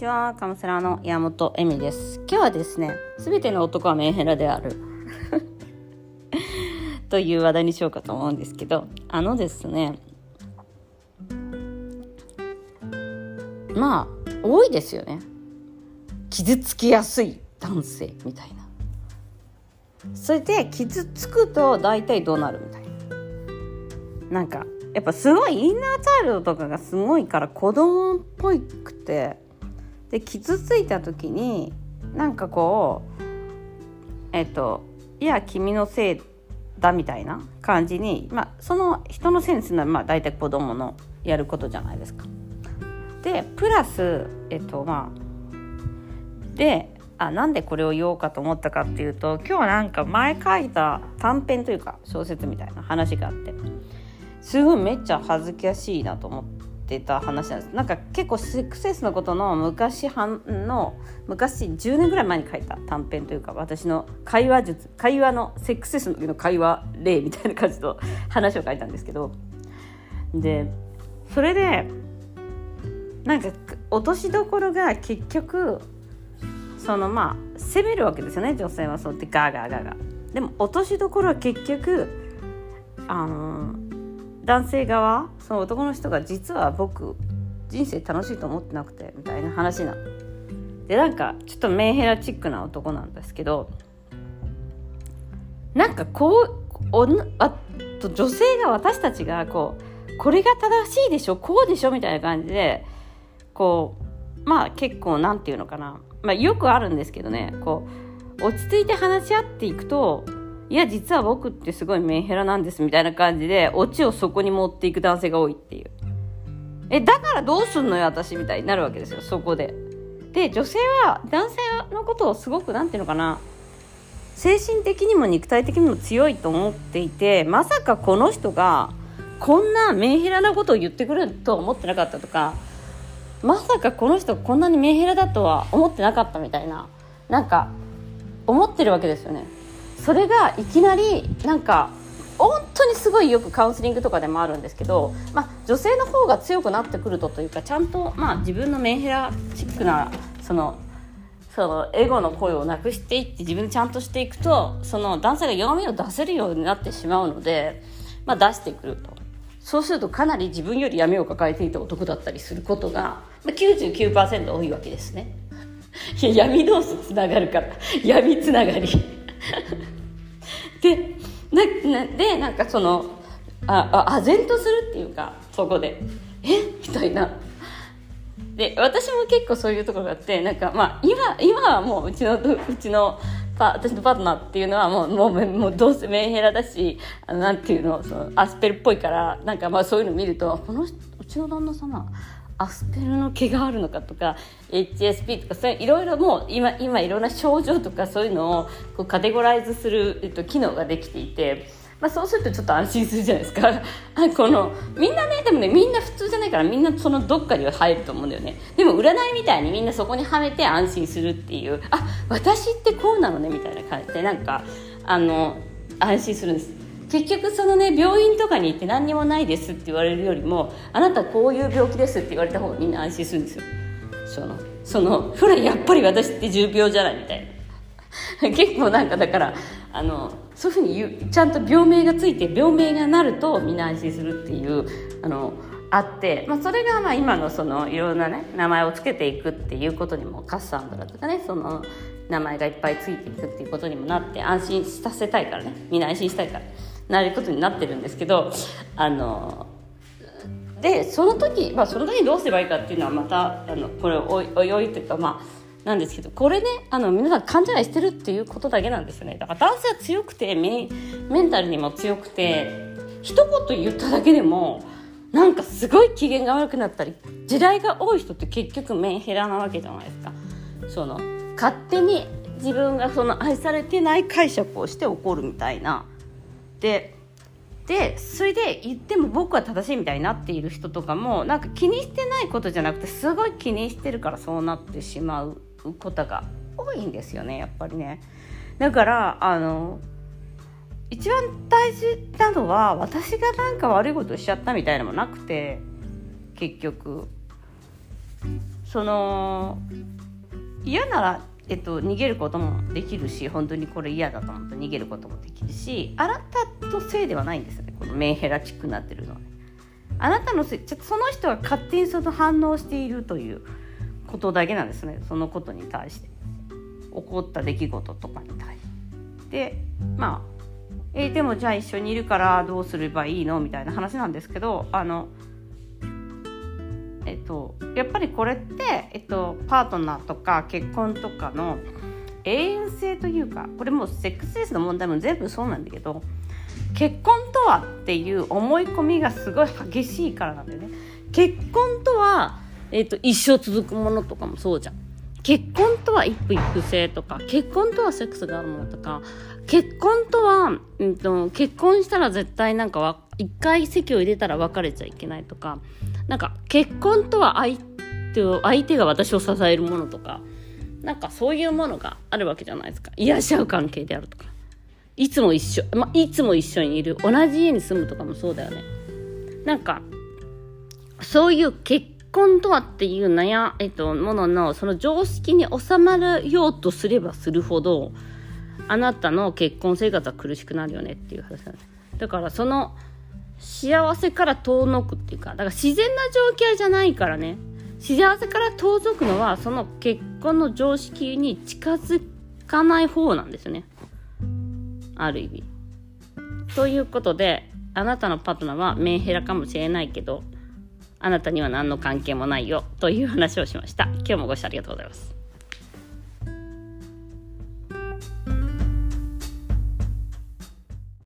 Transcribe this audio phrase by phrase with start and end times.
[0.00, 2.22] ちはカウンセラーの山本恵美です。
[2.26, 4.74] 今日はですねすべての男はメンヘラである。
[7.10, 9.98] という話題にしようかと思うんですけどあのですね
[13.74, 14.08] まあ
[14.42, 15.18] 多いですよね。
[16.30, 20.14] 傷つきやすい男性みたいな。
[20.14, 22.82] それで傷つくと大体どうなるみたい
[24.30, 24.40] な。
[24.40, 29.49] なんかやっぱすごいインナーチャイルドとかがすごいから子供っぽくて
[30.10, 31.72] で傷ついた時に
[32.14, 33.22] なんかこう
[34.32, 34.82] えっと
[35.20, 36.22] いや君のせい
[36.78, 42.24] だみたいな感じに、まあ、その人のせいにするのはまあ大体子供のやることじゃないですか。
[43.22, 53.52] でプラスえっとまあであなんでこれを言おうかと思ったかっていうと今日なんか前書いた短編というか小説みたいな話があって
[54.40, 56.59] すごいめっちゃ恥ずかしいなと思って
[56.96, 57.72] ってた話なんです。
[57.72, 60.94] なんか結構セックセスのことの昔の
[61.28, 67.96] 昔10年ぐらい前に書いた短編というか私の会話術会話のセックセスの時の会話例みたいな感じの
[68.28, 69.32] 話を書いたんですけど。
[70.34, 70.70] で
[71.34, 71.86] それで
[73.24, 73.50] なんか
[73.90, 75.80] 落としどころが結局
[76.78, 79.26] そのまあ責めるわけですよね女性はそうって。
[79.30, 80.32] ガーガーガーガー。
[80.32, 82.08] でも落としどころは結局
[83.06, 83.74] あの
[84.44, 87.16] 男性側その男の人が実は僕
[87.68, 89.94] 人生楽しいと思ってなくてみたいな話な。
[90.88, 93.70] でなんかちょっとメンヘラチックな男なんですけど
[95.72, 96.60] なんかこう
[96.90, 97.06] お
[97.38, 97.50] あ
[98.00, 102.84] と女性が私たちがこうこれが正しいでしょこうでしょみたいな感じで
[103.54, 103.96] こ
[104.44, 107.54] うまあ結構なんていうのかな、まあ、よくあるんですけどね。
[107.64, 107.86] こ
[108.40, 110.24] う落ち着いて話し合っていくと
[110.70, 115.90] いや実は僕ってすごいメンヘラなんですみたいな感じでオチをそこに持っていく男性が多いっていう。
[116.90, 119.74] えだからどうすんのよ私みたいになるわけですよそこで。
[120.32, 121.56] で女性は男性
[121.92, 123.38] のことをすごくなんていうのかな
[124.36, 128.90] 精神的にも肉体的にも強いと思っていてまさかこの人が
[129.40, 132.54] こんなメンヘラなことを言ってくるとは思ってなかったとか
[133.42, 136.88] まさかこの人こんなにメンヘラだとは思ってなかったみたいな
[137.28, 137.70] なんか
[138.46, 139.46] 思ってるわけですよね。
[140.04, 141.90] それがいきなりなんか
[142.38, 150.10] 本当にすごいよくカウンセリングとかでもあるんですけど、まあ、女性の方が強くなってくるとというかちゃんと、まあ、自分のメンヘラチックな
[150.42, 150.78] その
[151.54, 157.82] そのエゴの声をなくしていって自分でちゃんとしていくとその男性が弱みを出せるようになってしまうので、
[158.24, 159.20] まあ、出してくると。
[159.60, 165.36] そうするとかなり自分より闇を抱えていた男だったりすることが、ま、99%多いわけですね。
[166.22, 167.68] いや闇同士つながるから。
[168.02, 168.88] 闇つながり。
[170.80, 171.16] で
[171.90, 173.04] なでなんかその
[173.66, 176.02] ああ唖然とするっていうかそこで。
[176.42, 176.62] え？
[176.86, 177.30] みたいな。
[178.56, 183.18] で私も結構そういうところがあってなんかまあ今今はもううちのうちの
[183.58, 192.10] パ私のパートナーっていうのはもうもうもうどうせメンヘラだしあのなんていうのそのアスペルっぽいからなんかまあそういうの見るとこのうちの旦那様
[192.60, 194.36] アスペルの毛があるのかとか
[194.70, 198.64] HSP とかそういろいろもう今今いろんな症状とかそういうのを
[198.98, 201.70] こうカテゴライズする、えっと、機能ができていて、
[202.02, 203.82] まあ、そうするとちょっと安心するじゃないですか。
[204.36, 208.60] このみんなねでもねみんな普通じゃないからみんなそのどっかには入ると思うんだよね。
[208.76, 211.80] でも占いみたいにみんなそこにはめて安心するっていう。
[211.90, 214.62] あ私ってこうなのねみたいな感じでなんか
[215.04, 215.56] あの
[215.98, 216.79] 安心するんです。
[217.10, 223.64] 結局そのね病院とかに行って何にもないですって言われるよりもあなたこういう病気ですって言われた方がみんな安心するんですよ。
[224.26, 227.44] そのそのほらやっぱり私って重病じゃないみたい
[228.42, 228.50] な。
[228.56, 229.54] 結構なんかだから
[229.92, 234.84] あのそういうふうに言うちゃんと病名がついて病名がなるとみんな安心するっていう
[235.22, 235.52] あの
[235.90, 241.82] あって、まあ、それがまあ今のそのいろんなね名前をつけていくっていうことにもカッサンドラとかねその
[242.28, 245.72] 名前がいっぱいついていくっていうことにもなって安心させたいからね。
[245.90, 246.64] みんな安心したいから。
[247.10, 248.52] なることになってるんですけど
[248.96, 249.66] あの
[250.80, 259.36] でその時、まあ、その時にどうすればいいかっていうのはまたあのこれおいおいおいというかまあなんですけどこれねあの皆さん勘違いしてるっていうことだけなんですよね。
[259.38, 260.88] だから男性は強くてメ
[261.28, 262.70] メンタルにも強くて
[263.22, 263.34] 一
[263.68, 264.82] 言言っただけでも
[265.32, 267.14] なんかすごい機嫌が悪くなったり
[267.46, 270.32] 地雷が多い人って結局メンヘラなわけじゃないですか。
[270.88, 271.20] その
[271.54, 272.26] 勝手に
[272.56, 276.04] 自分がその愛されてない解釈をして怒るみたいな。
[276.80, 277.14] で
[277.86, 285.60] でそれで言っても僕は正しいみたいになっている人とかもなんか気にしてないことじゃなくてすごい気にしてるからそうなってしまう
[285.98, 286.44] ことが
[286.76, 288.20] 多いんですよねやっぱりね。
[288.78, 289.98] だからあの
[291.10, 295.80] 一番大事なのは私がなんか悪いことしちゃったみたいなのもなくて
[296.54, 297.26] 結局
[298.84, 299.78] その
[300.84, 306.40] 嫌なら、えっと、逃げることもできるし本当にこれ嫌だと思って逃げることもできるしあな
[306.80, 309.46] たのせいではないんですよねこのメンヘラチックになってるのはね。
[310.18, 313.62] あなたのせいちょその人が勝手にその反応しているという
[314.26, 316.28] ことだけなんですねそのことに対して。
[317.12, 318.82] 起こった出来事とかに対し
[319.50, 319.50] て。
[319.50, 319.84] で
[320.16, 320.50] まあ
[321.12, 323.58] えー、でもじゃあ一緒にいるからどうすればいいの？
[323.58, 325.26] みたいな話なんですけどあの
[327.50, 331.78] とやっぱりこれって、えっと、パートナーとか結婚とかの
[332.44, 336.22] 永遠性というかこれもうセックスレスの問題も全部そうなんだけど
[336.94, 340.88] 結婚とはっていう思い込みがすごい激しいからなんだよね。
[341.32, 342.60] 結婚とは、
[342.90, 344.94] えーと、一生続くものとかもそうじゃん。
[345.42, 349.22] 結婚とは一夫一夫制とか結婚とはセックスがあるものとか
[349.66, 355.78] 結婚とは、うんと、結婚したら絶対なんか一回席を入れたら別れちゃいけないとか
[356.30, 357.76] なんか結婚とは相
[358.34, 360.40] 手を相手が私を支えるものとか
[361.02, 363.10] なんかそういうものがあるわけじゃないですか。
[363.16, 364.44] 癒し合う関係であるとか。
[365.16, 367.16] いつも一緒、まいつも一緒にいる。
[367.16, 368.84] 同じ家に住むとかもそうだよね。
[369.64, 370.02] なんか
[371.20, 378.12] そういう結婚とはっていう悩、えっと、もののその常識に収まるようとすればするほど
[378.86, 381.88] あなたの結婚生活は苦しくなるよねっていう話なんです
[382.18, 382.96] だからその
[383.60, 386.22] 幸せから遠のくっていうかだから自然な
[386.58, 387.56] 状況じゃないからね
[388.00, 392.20] 幸せから遠ざくのはその結婚の常識に近づ
[392.66, 393.84] かない方なんですよね
[395.20, 395.64] ある意味。
[396.74, 400.42] ということで、あなたのパートナーはメンヘラかもしれないけど、
[401.18, 404.04] あなたには何の関係もないよという話をしました。
[404.04, 405.39] 今日もご視聴ありがとうございます。